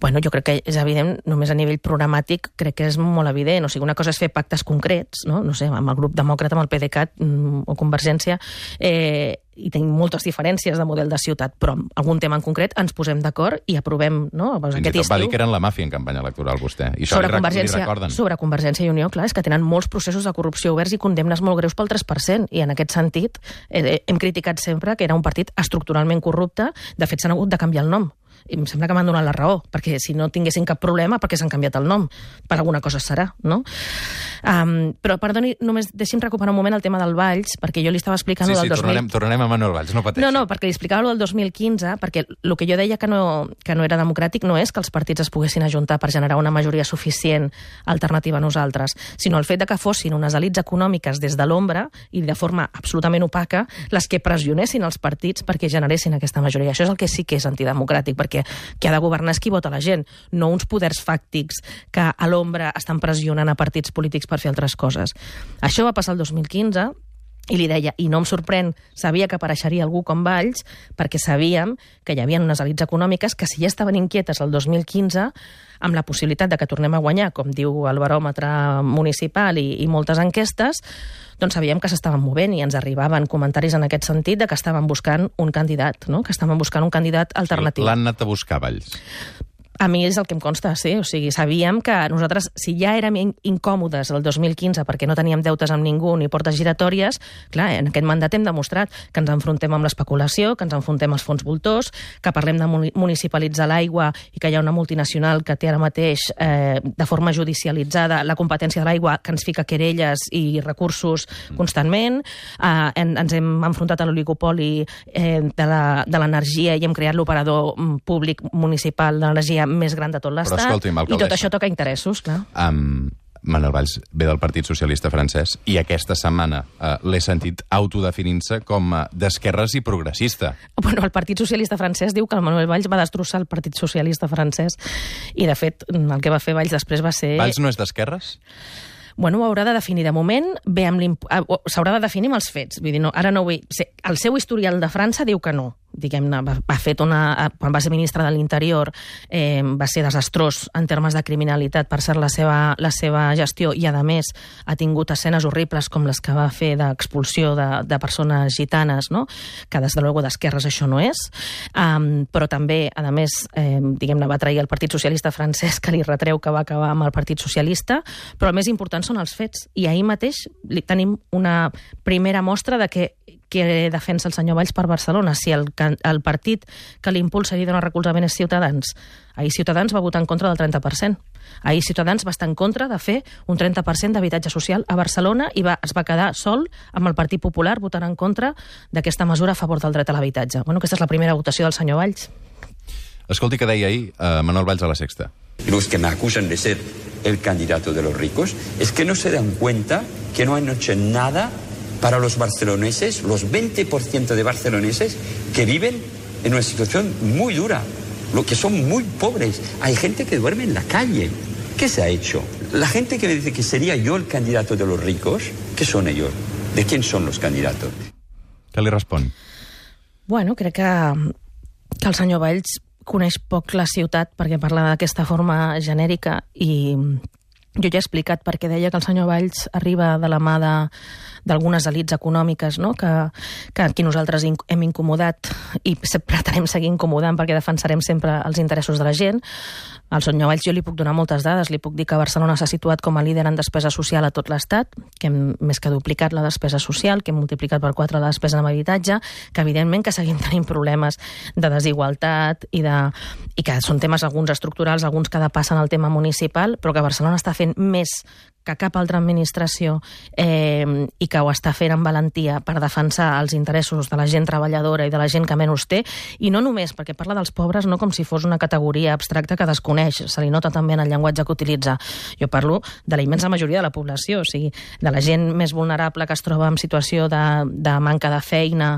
[0.00, 3.66] Bueno, jo crec que és evident, només a nivell programàtic crec que és molt evident.
[3.66, 6.56] O sigui, una cosa és fer pactes concrets, no, no sé, amb el grup demòcrata,
[6.56, 8.38] amb el PDeCAT mm, o Convergència,
[8.80, 12.72] eh, i tenim moltes diferències de model de ciutat, però en algun tema en concret
[12.80, 15.12] ens posem d'acord i aprovem no, doncs, Fins aquest estiu.
[15.12, 16.92] Va dir que eren la màfia en campanya electoral, vostè.
[16.96, 17.84] I sobre, Convergència,
[18.14, 21.44] sobre Convergència i Unió, clar, és que tenen molts processos de corrupció oberts i condemnes
[21.44, 25.26] molt greus pel 3%, i en aquest sentit eh, hem criticat sempre que era un
[25.26, 28.10] partit estructuralment corrupte, de fet s'han hagut de canviar el nom
[28.48, 31.38] i em sembla que m'han donat la raó, perquè si no tinguessin cap problema, perquè
[31.38, 32.08] s'han canviat el nom?
[32.48, 33.62] Per alguna cosa serà, no?
[34.40, 38.00] Um, però, perdoni, només deixi'm recuperar un moment el tema del Valls, perquè jo li
[38.00, 38.80] estava explicant Sí, el sí, del 2000...
[38.80, 40.24] tornarem, tornarem a Manuel Valls, no pateixi.
[40.24, 43.50] No, no, perquè li explicava el del 2015, perquè el que jo deia que no,
[43.64, 46.52] que no era democràtic no és que els partits es poguessin ajuntar per generar una
[46.54, 47.50] majoria suficient
[47.84, 51.88] alternativa a nosaltres, sinó el fet de que fossin unes elites econòmiques des de l'ombra
[52.10, 56.72] i de forma absolutament opaca les que pressionessin els partits perquè generessin aquesta majoria.
[56.72, 58.39] Això és el que sí que és antidemocràtic, perquè
[58.78, 62.30] qui ha de governar és qui vota la gent, no uns poders fàctics que a
[62.30, 65.14] l'ombra estan pressionant a partits polítics per fer altres coses.
[65.60, 66.90] Això va passar el 2015,
[67.50, 70.64] i li deia, i no em sorprèn, sabia que apareixeria algú com Valls,
[70.96, 71.74] perquè sabíem
[72.06, 75.30] que hi havia unes elites econòmiques que si ja estaven inquietes el 2015,
[75.80, 78.50] amb la possibilitat de que tornem a guanyar, com diu el baròmetre
[78.86, 80.82] municipal i, i moltes enquestes,
[81.40, 84.86] doncs sabíem que s'estaven movent i ens arribaven comentaris en aquest sentit de que estaven
[84.86, 86.22] buscant un candidat, no?
[86.22, 87.86] que estaven buscant un candidat alternatiu.
[87.88, 89.00] L'han anat a buscar, Valls.
[89.80, 90.90] A mi és el que em consta, sí.
[91.00, 95.40] O sigui, sabíem que nosaltres, si ja érem in- incòmodes el 2015 perquè no teníem
[95.40, 97.16] deutes amb ningú ni portes giratòries,
[97.50, 101.24] clar, en aquest mandat hem demostrat que ens enfrontem amb l'especulació, que ens enfrontem als
[101.24, 101.88] fons voltors,
[102.20, 105.78] que parlem de muni- municipalitzar l'aigua i que hi ha una multinacional que té ara
[105.80, 111.24] mateix, eh, de forma judicialitzada, la competència de l'aigua, que ens fica querelles i recursos
[111.56, 112.20] constantment.
[112.62, 117.14] Eh, en, ens hem enfrontat a l'oligopoli eh, de la- de l'energia i hem creat
[117.16, 120.84] l'operador mm, públic municipal de l'energia més gran de tot l'Estat.
[121.06, 122.42] I tot això toca interessos, clar.
[122.58, 123.08] Um,
[123.42, 128.92] Manuel Valls ve del Partit Socialista francès i aquesta setmana uh, l'he sentit autodefinint-se com
[128.92, 130.52] uh, d'esquerres i progressista.
[130.76, 134.28] Bueno, el Partit Socialista francès diu que el Manuel Valls va destrossar el Partit Socialista
[134.28, 134.76] francès
[135.34, 137.36] i, de fet, el que va fer Valls després va ser...
[137.40, 138.36] Valls no és d'esquerres?
[139.20, 140.54] Bueno, ho haurà de definir de moment,
[141.28, 142.80] ah, s'haurà de definir amb els fets.
[142.80, 143.60] Vull dir, no, ara no vull...
[144.08, 145.74] El seu historial de França diu que no.
[146.00, 147.20] Diguem-ne, va, va fer una...
[147.34, 148.90] ah, Quan va ser ministre de l'Interior
[149.28, 153.74] eh, va ser desastrós en termes de criminalitat per ser la seva, la seva gestió
[153.76, 154.30] i, a més,
[154.66, 159.26] ha tingut escenes horribles com les que va fer d'expulsió de, de persones gitanes, no?
[159.68, 161.26] que des de luego d'esquerres això no és,
[161.74, 166.02] um, però també, a més, eh, diguem-ne, va trair el Partit Socialista francès que li
[166.06, 168.00] retreu que va acabar amb el Partit Socialista,
[168.38, 169.68] però el més important són els fets.
[169.74, 171.70] I ahir mateix li tenim una
[172.06, 173.10] primera mostra de que
[173.50, 176.64] que defensa el senyor Valls per Barcelona, si el, el partit
[177.02, 178.94] que l'impulsa i li dona recolzament és Ciutadans.
[179.34, 181.18] Ahir Ciutadans va votar en contra del 30%.
[181.62, 185.66] Ahir Ciutadans va estar en contra de fer un 30% d'habitatge social a Barcelona i
[185.66, 188.54] va, es va quedar sol amb el Partit Popular votant en contra
[188.94, 190.62] d'aquesta mesura a favor del dret a l'habitatge.
[190.64, 192.30] Bueno, aquesta és la primera votació del senyor Valls.
[193.30, 195.30] Escolti que deia ahir uh, Manuel Valls a la Sexta.
[195.66, 196.78] Los que me acusan de ser
[197.24, 200.02] el candidato de los ricos es que no se dan cuenta
[200.34, 201.50] que no han hecho nada
[202.00, 205.16] para los barceloneses, los 20% de barceloneses
[205.54, 206.02] que viven
[206.44, 207.82] en una situación muy dura,
[208.34, 209.60] lo que son muy pobres.
[209.80, 211.30] Hay gente que duerme en la calle.
[211.76, 212.42] ¿Qué se ha hecho?
[212.72, 215.44] La gente que me dice que sería yo el candidato de los ricos,
[215.76, 216.30] ¿qué son ellos?
[216.74, 217.90] ¿De quién son los candidatos?
[218.70, 219.32] Què li respon?
[220.30, 220.90] Bueno, crec que,
[221.98, 222.78] que el senyor Valls
[223.10, 226.94] coneix poc la ciutat perquè parla d'aquesta forma genèrica i
[227.76, 230.56] jo ja he explicat perquè deia que el senyor Valls arriba de la mà
[231.46, 232.94] d'algunes elites econòmiques no?
[232.94, 233.30] que,
[233.72, 235.52] que aquí nosaltres hem incomodat
[235.84, 239.40] i pretenem seguir incomodant perquè defensarem sempre els interessos de la gent.
[240.10, 241.70] Al senyor Valls jo li puc donar moltes dades.
[241.70, 244.50] Li puc dir que Barcelona s'ha situat com a líder en despesa social a tot
[244.50, 248.32] l'Estat, que hem més que duplicat la despesa social, que hem multiplicat per 4 la
[248.32, 249.20] despesa en habitatge,
[249.54, 251.20] que evidentment que seguim tenint problemes
[251.56, 252.98] de desigualtat i, de,
[253.56, 257.38] i que són temes alguns estructurals, alguns que depassen el tema municipal, però que Barcelona
[257.38, 258.20] està fent més
[258.64, 259.98] que cap altra administració
[260.36, 260.84] eh,
[261.18, 265.06] i que ho està fent amb valentia per defensar els interessos de la gent treballadora
[265.06, 266.02] i de la gent que menys té,
[266.38, 269.68] i no només perquè parla dels pobres no com si fos una categoria abstracta que
[269.68, 271.96] desconeix, se li nota també en el llenguatge que utilitza.
[272.40, 275.74] Jo parlo de la immensa majoria de la població, o sigui, de la gent més
[275.76, 278.94] vulnerable que es troba en situació de, de manca de feina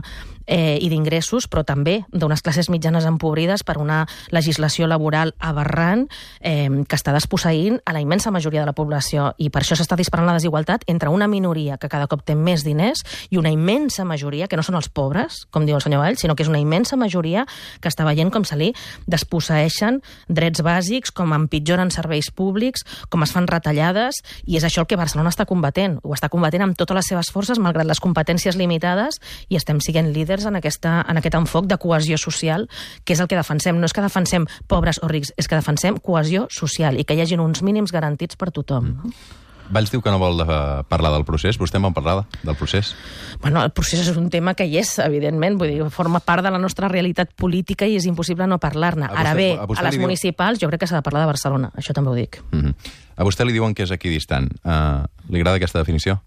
[0.46, 6.06] eh, i d'ingressos, però també d'unes classes mitjanes empobrides per una legislació laboral aberrant
[6.40, 9.96] eh, que està desposseint a la immensa majoria de la població i per això s'està
[9.98, 14.04] disparant la desigualtat entre una minoria que cada cop té més diners i una immensa
[14.04, 16.60] majoria, que no són els pobres, com diu el senyor Valls, sinó que és una
[16.62, 17.44] immensa majoria
[17.80, 18.72] que està veient com se li
[19.10, 24.90] desposseeixen drets bàsics, com empitjoren serveis públics, com es fan retallades, i és això el
[24.90, 25.98] que Barcelona està combatent.
[26.02, 30.12] Ho està combatent amb totes les seves forces, malgrat les competències limitades, i estem siguent
[30.14, 32.68] líders en, aquesta, en aquest enfoc de cohesió social,
[33.04, 33.78] que és el que defensem.
[33.78, 37.20] No és que defensem pobres o rics, és que defensem cohesió social i que hi
[37.20, 38.96] hagin uns mínims garantits per tothom.
[39.04, 39.40] Mm.
[39.72, 40.46] Valls diu que no vol eh,
[40.90, 41.56] parlar del procés.
[41.60, 42.94] Vostè en vol parlar del procés?
[43.40, 46.50] Bueno, el procés és un tema que hi és, evidentment, vull dir, forma part de
[46.52, 49.08] la nostra realitat política i és impossible no parlar-ne.
[49.08, 51.72] Ara bé, a a, les diu- municipals jo crec que s'ha de parlar de Barcelona,
[51.78, 52.42] això també ho dic.
[52.50, 52.74] Mm -hmm.
[53.16, 54.50] A vostè li diuen que és equidistant.
[54.64, 56.20] Uh, li agrada aquesta definició?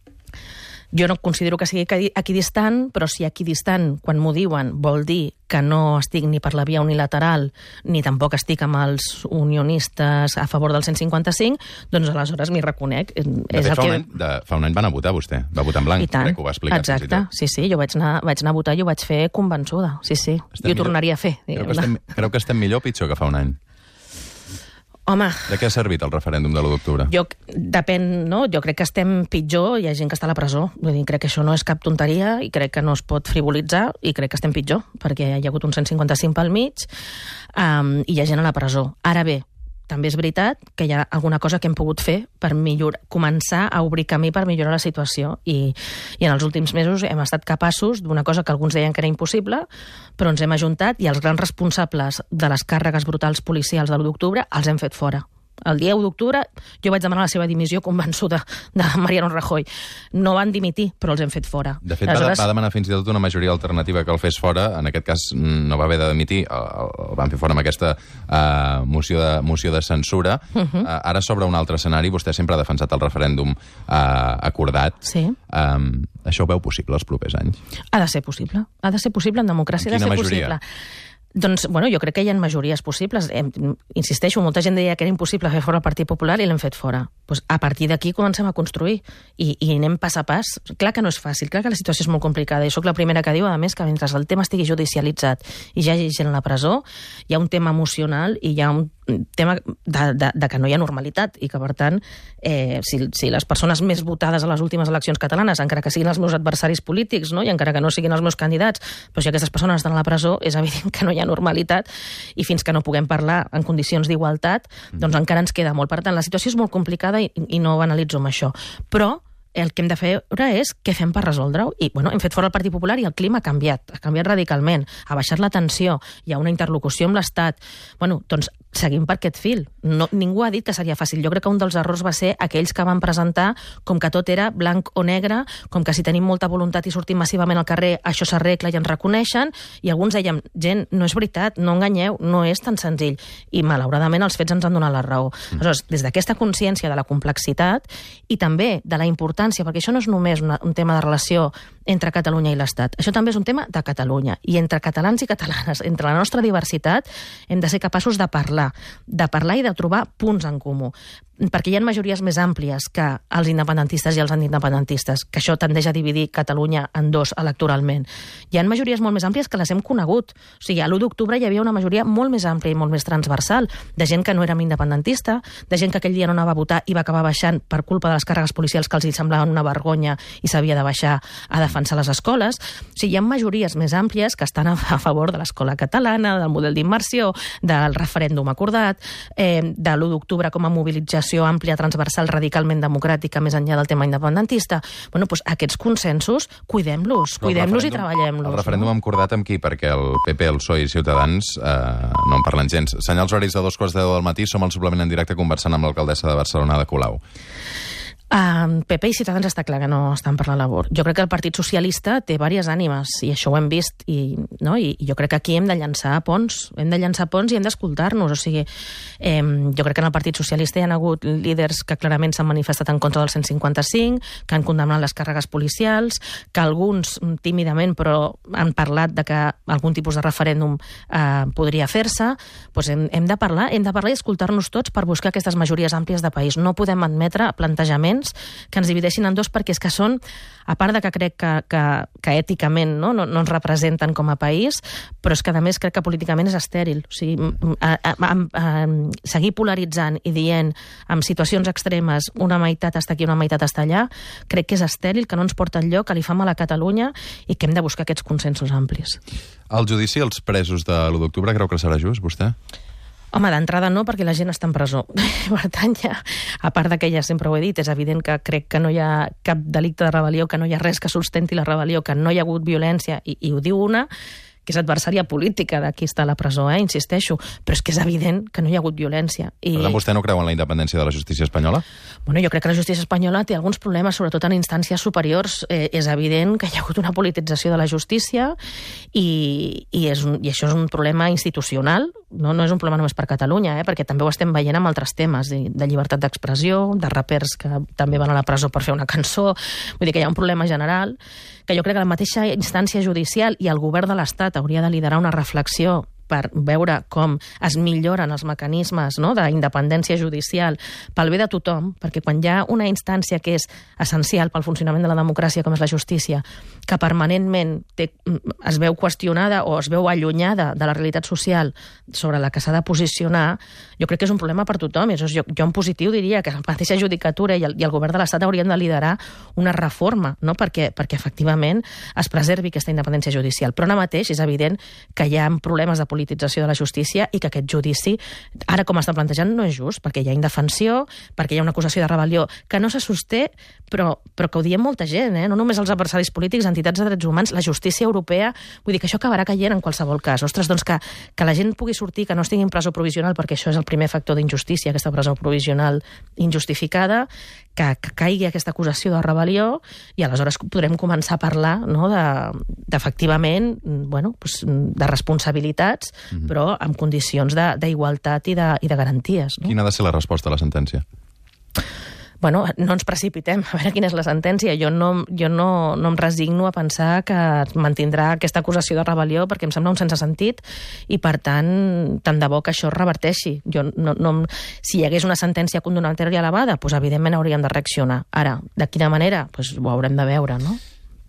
[0.98, 5.34] Jo no considero que sigui equi- equidistant, però si equidistant, quan m'ho diuen, vol dir
[5.48, 7.52] que no estic ni per la via unilateral,
[7.84, 11.58] ni tampoc estic amb els unionistes a favor del 155,
[11.92, 13.12] doncs aleshores m'hi reconec.
[13.16, 13.96] De és fet, el fa, un que...
[14.00, 15.44] any, de, fa un any van a votar, vostè.
[15.56, 16.04] Va votar en blanc.
[16.04, 16.80] I tant, Crec que ho va explicar.
[16.80, 17.22] exacte.
[17.32, 20.00] Sí, sí, jo vaig anar, vaig anar a votar i ho vaig fer convençuda.
[20.02, 21.36] Sí, sí, Estem i ho millor- tornaria a fer.
[21.46, 23.54] Creu que, estem, creu que estem millor o pitjor que fa un any?
[25.08, 27.06] Home, De què ha servit el referèndum de l'1 d'octubre?
[27.14, 28.46] jo, depèn, no?
[28.50, 30.72] Jo crec que estem pitjor, hi ha gent que està a la presó.
[30.82, 33.30] Vull dir, crec que això no és cap tonteria i crec que no es pot
[33.30, 36.88] frivolitzar i crec que estem pitjor, perquè hi ha hagut un 155 pel mig
[37.56, 38.96] um, i hi ha gent a la presó.
[39.04, 39.44] Ara bé,
[39.88, 43.66] també és veritat que hi ha alguna cosa que hem pogut fer per millor, començar
[43.70, 45.74] a obrir camí per millorar la situació i,
[46.20, 49.12] i en els últims mesos hem estat capaços d'una cosa que alguns deien que era
[49.12, 49.66] impossible,
[50.18, 54.10] però ens hem ajuntat i els grans responsables de les càrregues brutals policials de l'1
[54.10, 55.26] d'octubre els hem fet fora.
[55.64, 56.42] El dia 1 d'octubre
[56.84, 58.42] jo vaig demanar la seva dimissió convençuda
[58.74, 59.66] de Mariano Rajoy.
[60.20, 61.78] No van dimitir, però els hem fet fora.
[61.82, 64.68] De fet, va, va demanar fins i tot una majoria alternativa que el fes fora.
[64.80, 67.64] En aquest cas mm, no va haver de dimitir, el, el van fer fora amb
[67.64, 70.40] aquesta uh, moció, de, moció de censura.
[70.54, 70.66] Uh.
[70.66, 70.84] -huh.
[70.84, 72.12] uh, ara s'obre un altre escenari.
[72.12, 73.96] Vostè sempre ha defensat el referèndum uh,
[74.42, 74.96] acordat.
[75.00, 75.26] Sí.
[75.56, 77.58] Um, això ho veu possible els propers anys?
[77.92, 78.66] Ha de ser possible.
[78.82, 80.48] Ha de ser possible en democràcia, Amb ha de ser majoria?
[80.48, 80.60] possible.
[81.36, 83.28] Doncs, bueno, jo crec que hi ha majories possibles.
[83.28, 83.50] Em,
[83.94, 86.78] insisteixo, molta gent deia que era impossible fer fora el Partit Popular i l'hem fet
[86.80, 87.10] fora.
[87.28, 89.02] Pues a partir d'aquí comencem a construir
[89.36, 90.54] i, i anem pas a pas.
[90.80, 92.96] Clar que no és fàcil, clar que la situació és molt complicada i sóc la
[92.96, 95.44] primera que diu, a més, que mentre el tema estigui judicialitzat
[95.76, 96.86] i ja hi hagi gent a la presó,
[97.28, 98.86] hi ha un tema emocional i hi ha un
[99.36, 102.00] tema de, de, de que no hi ha normalitat i que, per tant,
[102.42, 106.10] eh, si, si les persones més votades a les últimes eleccions catalanes, encara que siguin
[106.12, 107.44] els meus adversaris polítics no?
[107.46, 108.82] i encara que no siguin els meus candidats,
[109.14, 111.92] però si aquestes persones estan a la presó, és evident que no hi ha normalitat
[112.36, 115.92] i fins que no puguem parlar en condicions d'igualtat, doncs encara ens queda molt.
[115.92, 118.52] Per tant, la situació és molt complicada i, i no ho analitzo amb això.
[118.90, 119.16] Però
[119.56, 120.14] el que hem de fer
[120.46, 121.74] és què fem per resoldre-ho.
[121.80, 124.28] I bueno, hem fet fora el Partit Popular i el clima ha canviat, ha canviat
[124.28, 127.60] radicalment, ha baixat la tensió, hi ha una interlocució amb l'Estat.
[128.00, 129.64] Bueno, doncs seguim per aquest fil.
[129.84, 131.24] No, ningú ha dit que seria fàcil.
[131.24, 133.54] Jo crec que un dels errors va ser aquells que van presentar
[133.88, 137.22] com que tot era blanc o negre, com que si tenim molta voluntat i sortim
[137.22, 141.60] massivament al carrer, això s'arregla i ens reconeixen, i alguns dèiem, gent, no és veritat,
[141.62, 143.16] no enganyeu, no és tan senzill.
[143.52, 145.32] I malauradament els fets ens han donat la raó.
[145.32, 145.62] Mm.
[145.62, 147.88] Aleshores, des d'aquesta consciència de la complexitat
[148.28, 151.52] i també de la importància, perquè això no és només una, un tema de relació
[151.86, 154.40] entre Catalunya i l'Estat, això també és un tema de Catalunya.
[154.44, 157.10] I entre catalans i catalanes, entre la nostra diversitat,
[157.48, 158.72] hem de ser capaços de parlar,
[159.06, 160.92] de parlar i de trobar punts en comú
[161.36, 163.06] perquè hi ha majories més àmplies que
[163.38, 168.06] els independentistes i els antiindependentistes, que això tendeix a dividir Catalunya en dos electoralment.
[168.52, 170.32] Hi ha majories molt més àmplies que les hem conegut.
[170.32, 173.04] O sigui, a l'1 d'octubre hi havia una majoria molt més àmplia i molt més
[173.04, 176.60] transversal, de gent que no era independentista, de gent que aquell dia no anava a
[176.60, 179.52] votar i va acabar baixant per culpa de les càrregues policials que els hi semblaven
[179.52, 182.60] una vergonya i s'havia de baixar a defensar les escoles.
[182.60, 186.50] O sigui, hi ha majories més àmplies que estan a favor de l'escola catalana, del
[186.50, 188.98] model d'immersió, del referèndum acordat,
[189.36, 194.06] eh, de l'1 d'octubre com a mobilització àmplia, transversal, radicalment democràtica, més enllà del tema
[194.06, 194.82] independentista.
[195.12, 198.52] Bueno, doncs aquests consensos, cuidem-los, cuidem-los i treballem-los.
[198.52, 199.60] El referèndum hem acordat amb qui?
[199.62, 202.96] Perquè el PP, el PSOE i Ciutadans eh, no en parlen gens.
[203.06, 205.74] Senyals horaris de dos quarts de deu del matí, som al suplement en directe conversant
[205.76, 207.20] amb l'alcaldessa de Barcelona, de Colau.
[208.36, 210.90] Um, PP i Ciutadans està clar que no estan per la labor.
[210.92, 214.36] Jo crec que el Partit Socialista té diverses ànimes, i això ho hem vist, i,
[214.60, 214.74] no?
[214.76, 217.56] I, i jo crec que aquí hem de llançar ponts, hem de llançar ponts i
[217.56, 218.34] hem d'escoltar-nos.
[218.34, 218.66] O sigui,
[219.20, 222.50] eh, jo crec que en el Partit Socialista hi ha hagut líders que clarament s'han
[222.50, 226.20] manifestat en contra del 155, que han condemnat les càrregues policials,
[226.52, 229.40] que alguns mm, tímidament però han parlat de que
[229.78, 232.34] algun tipus de referèndum eh, podria fer-se.
[232.76, 235.96] Pues hem, hem de parlar, hem de parlar i escoltar-nos tots per buscar aquestes majories
[235.96, 236.60] àmplies de país.
[236.60, 238.25] No podem admetre plantejaments
[238.70, 240.20] que ens divideixin en dos perquè és que són,
[240.66, 241.84] a part de que crec que, que,
[242.26, 244.82] que èticament no, no, no ens representen com a país,
[245.22, 247.04] però és que a més crec que políticament és estèril.
[247.06, 248.64] O sigui, a, a, a, a,
[249.28, 250.74] seguir polaritzant i dient
[251.10, 254.08] en situacions extremes una meitat està aquí, una meitat està allà,
[254.52, 257.12] crec que és estèril, que no ens porta enlloc, que li fa mal a Catalunya
[257.48, 259.20] i que hem de buscar aquests consensos amplis.
[259.70, 262.54] El judici als presos de l'1 d'octubre creu que serà just, vostè?
[263.36, 265.04] Home, d'entrada no, perquè la gent està en presó.
[265.52, 266.14] per tant, ja,
[266.62, 268.94] a part de que ja sempre ho he dit, és evident que crec que no
[268.94, 272.00] hi ha cap delicte de rebel·lió, que no hi ha res que sustenti la rebel·lió,
[272.06, 274.06] que no hi ha hagut violència, i, i ho diu una
[274.66, 276.80] que és adversària política de qui està a la presó, eh?
[276.82, 279.52] insisteixo, però és que és evident que no hi ha hagut violència.
[279.62, 279.76] I...
[279.78, 281.84] Per tant, vostè no creu en la independència de la justícia espanyola?
[282.26, 285.62] Bueno, jo crec que la justícia espanyola té alguns problemes, sobretot en instàncies superiors.
[285.70, 288.52] Eh, és evident que hi ha hagut una politització de la justícia
[289.14, 293.00] i, i, és un, i això és un problema institucional, no, no és un problema
[293.00, 296.22] només per Catalunya, eh, perquè també ho estem veient amb altres temes, de, de llibertat
[296.24, 299.54] d'expressió, de rapers que també van a la presó per fer una cançó,
[300.00, 301.16] vull dir que hi ha un problema general,
[301.66, 304.92] que jo crec que la mateixa instància judicial i el govern de l'Estat hauria de
[304.94, 310.80] liderar una reflexió per veure com es milloren els mecanismes no, d'independència judicial
[311.16, 313.68] pel bé de tothom, perquè quan hi ha una instància que és
[314.02, 316.42] essencial pel funcionament de la democràcia, com és la justícia,
[316.86, 318.12] que permanentment té,
[318.66, 321.74] es veu qüestionada o es veu allunyada de la realitat social
[322.14, 323.60] sobre la que s'ha de posicionar,
[324.00, 325.12] jo crec que és un problema per tothom.
[325.16, 328.14] És, jo, jo en positiu diria que la mateixa judicatura i el, i el govern
[328.16, 329.16] de l'Estat haurien de liderar
[329.56, 330.56] una reforma no?
[330.58, 331.82] perquè, perquè efectivament
[332.16, 333.74] es preservi aquesta independència judicial.
[333.74, 334.78] Però ara mateix és evident
[335.14, 338.16] que hi ha problemes de politització de la justícia i que aquest judici,
[338.72, 341.04] ara com està plantejant, no és just, perquè hi ha indefensió,
[341.36, 343.50] perquè hi ha una acusació de rebel·lió que no se sosté,
[343.92, 345.48] però, però que ho diem molta gent, eh?
[345.52, 348.54] no només els adversaris polítics, entitats de drets humans, la justícia europea,
[348.86, 350.44] vull dir que això acabarà caient en qualsevol cas.
[350.48, 350.98] Ostres, doncs que,
[351.36, 353.86] que la gent pugui sortir, que no estigui en presó provisional, perquè això és el
[353.88, 356.02] primer factor d'injustícia, aquesta presó provisional
[356.42, 357.26] injustificada,
[357.76, 359.68] que, que caigui aquesta acusació de rebel·lió
[360.16, 366.48] i aleshores podrem començar a parlar no, d'efectivament de, bueno, pues, de responsabilitats, mm -hmm.
[366.48, 369.60] però amb condicions d'igualtat i, de, i de garanties.
[369.60, 369.68] No?
[369.68, 371.06] Quina ha de ser la resposta a la sentència?
[372.46, 374.76] Bueno, no ens precipitem a veure quina és la sentència.
[374.78, 377.38] Jo no, jo no, no em resigno a pensar que
[377.74, 380.62] mantindrà aquesta acusació de rebel·lió perquè em sembla un sense sentit
[381.10, 381.72] i, per tant,
[382.22, 383.56] tant de bo que això reverteixi.
[383.66, 384.36] Jo no, no,
[384.86, 388.22] si hi hagués una sentència condonatòria elevada, doncs, evidentment hauríem de reaccionar.
[388.30, 389.48] Ara, de quina manera?
[389.50, 390.78] Doncs, ho haurem de veure, no?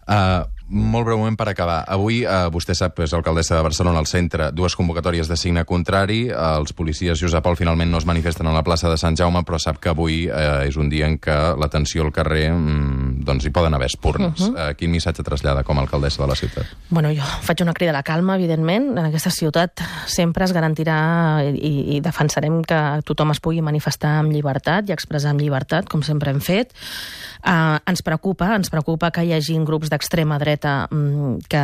[0.07, 1.85] Uh, molt breument per acabar.
[1.87, 6.29] Avui, eh, vostè sap, és alcaldessa de Barcelona, al centre, dues convocatòries de signe contrari.
[6.29, 9.61] Els policies Josep Pol finalment no es manifesten a la plaça de Sant Jaume, però
[9.63, 13.51] sap que avui eh, és un dia en què l'atenció al carrer mm, doncs hi
[13.51, 14.41] poden haver espurnes.
[14.41, 14.71] Uh -huh.
[14.71, 16.67] eh, quin missatge trasllada com a alcaldessa de la ciutat?
[16.91, 18.99] Bueno, jo faig una crida a la calma, evidentment.
[18.99, 24.33] En aquesta ciutat sempre es garantirà i, i defensarem que tothom es pugui manifestar amb
[24.33, 26.75] llibertat i expressar amb llibertat, com sempre hem fet.
[27.47, 31.61] Uh, ens preocupa, ens preocupa que hi hagi grups d'extrema dreta mm, que,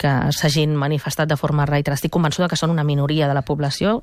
[0.00, 1.98] que s'hagin manifestat de forma reiterada.
[2.00, 3.98] Estic convençuda que són una minoria de la població,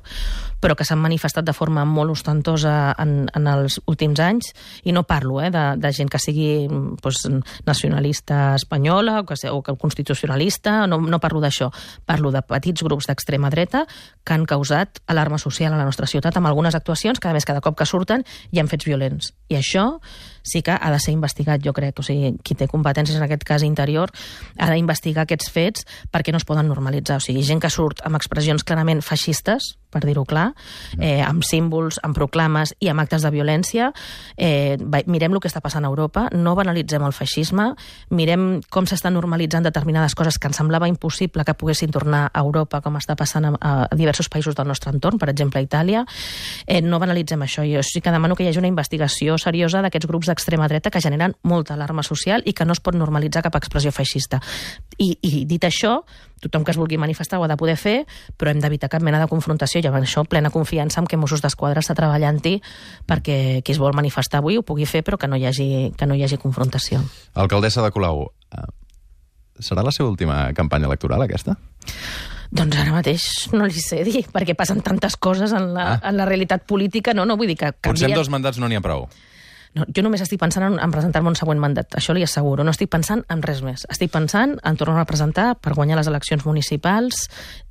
[0.62, 4.52] però que s'han manifestat de forma molt ostentosa en, en els últims anys,
[4.86, 6.68] i no parlo eh, de, de gent que sigui
[7.02, 7.24] pues,
[7.66, 11.72] nacionalista espanyola o que, o que constitucionalista, no, no parlo d'això.
[12.06, 13.82] Parlo de petits grups d'extrema dreta
[14.22, 17.42] que han causat alarma social a la nostra ciutat amb algunes actuacions que, a més,
[17.42, 18.22] cada cop que surten
[18.54, 19.34] hi ha fets violents.
[19.50, 19.98] I això
[20.44, 21.98] sí que ha de ser investigat, jo crec.
[21.98, 24.12] O sigui, qui té competències en aquest cas interior
[24.58, 27.18] ha d'investigar aquests fets perquè no es poden normalitzar.
[27.18, 30.50] O sigui, gent que surt amb expressions clarament feixistes, per dir-ho clar,
[30.98, 33.92] eh, amb símbols, amb proclames i amb actes de violència.
[34.36, 34.76] Eh,
[35.06, 37.70] mirem el que està passant a Europa, no banalitzem el feixisme,
[38.10, 42.80] mirem com s'està normalitzant determinades coses que ens semblava impossible que poguessin tornar a Europa,
[42.84, 46.04] com està passant a, a diversos països del nostre entorn, per exemple a Itàlia.
[46.66, 47.64] Eh, no banalitzem això.
[47.68, 51.02] Jo sí que demano que hi hagi una investigació seriosa d'aquests grups d'extrema dreta que
[51.04, 54.40] generen molta alarma social i que no es pot normalitzar cap expressió feixista.
[54.98, 56.00] I, i dit això,
[56.42, 57.96] tothom que es vulgui manifestar ho ha de poder fer,
[58.36, 61.42] però hem d'evitar cap mena de confrontació i amb això plena confiança en que Mossos
[61.44, 62.58] d'Esquadra està treballant-hi
[63.08, 66.06] perquè qui es vol manifestar avui ho pugui fer però que no hi hagi, que
[66.06, 67.00] no hi hagi confrontació.
[67.34, 68.68] Alcaldessa de Colau, eh,
[69.60, 71.56] serà la seva última campanya electoral aquesta?
[72.54, 73.22] Doncs ara mateix
[73.54, 76.00] no li sé dir, perquè passen tantes coses en la, ah.
[76.10, 77.90] en la realitat política, no, no vull dir que canvia...
[77.90, 79.08] Potser en dos mandats no n'hi ha prou.
[79.74, 82.62] No, jo només estic pensant en, en presentar-me un següent mandat, això li asseguro.
[82.62, 83.82] No estic pensant en res més.
[83.90, 87.24] Estic pensant en tornar a presentar per guanyar les eleccions municipals,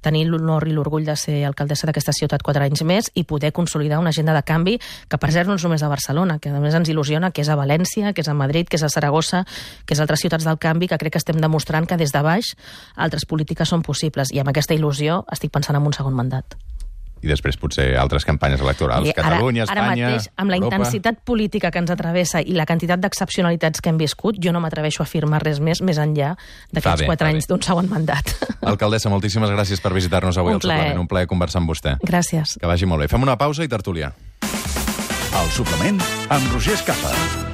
[0.03, 4.01] tenir l'honor i l'orgull de ser alcaldessa d'aquesta ciutat quatre anys més i poder consolidar
[4.03, 4.75] una agenda de canvi
[5.07, 7.53] que per cert no és només a Barcelona, que a més ens il·lusiona, que és
[7.53, 9.45] a València, que és a Madrid, que és a Saragossa,
[9.87, 12.25] que és a altres ciutats del canvi, que crec que estem demostrant que des de
[12.25, 12.51] baix
[12.99, 14.35] altres polítiques són possibles.
[14.35, 16.59] I amb aquesta il·lusió estic pensant en un segon mandat
[17.23, 19.07] i després potser altres campanyes electorals.
[19.09, 20.75] I Catalunya, ara, Espanya, Ara mateix, amb la Europa...
[20.75, 25.03] intensitat política que ens atravessa i la quantitat d'excepcionalitats que hem viscut, jo no m'atreveixo
[25.03, 26.33] a afirmar res més més enllà
[26.73, 28.35] d'aquests quatre anys d'un segon mandat.
[28.73, 31.01] Alcaldessa, moltíssimes gràcies per visitar-nos avui un al Suplement.
[31.05, 31.97] Un plaer conversar amb vostè.
[32.03, 32.57] Gràcies.
[32.59, 33.09] Que vagi molt bé.
[33.11, 34.13] Fem una pausa i tertúlia.
[35.33, 37.52] El Suplement amb Roger Escapa.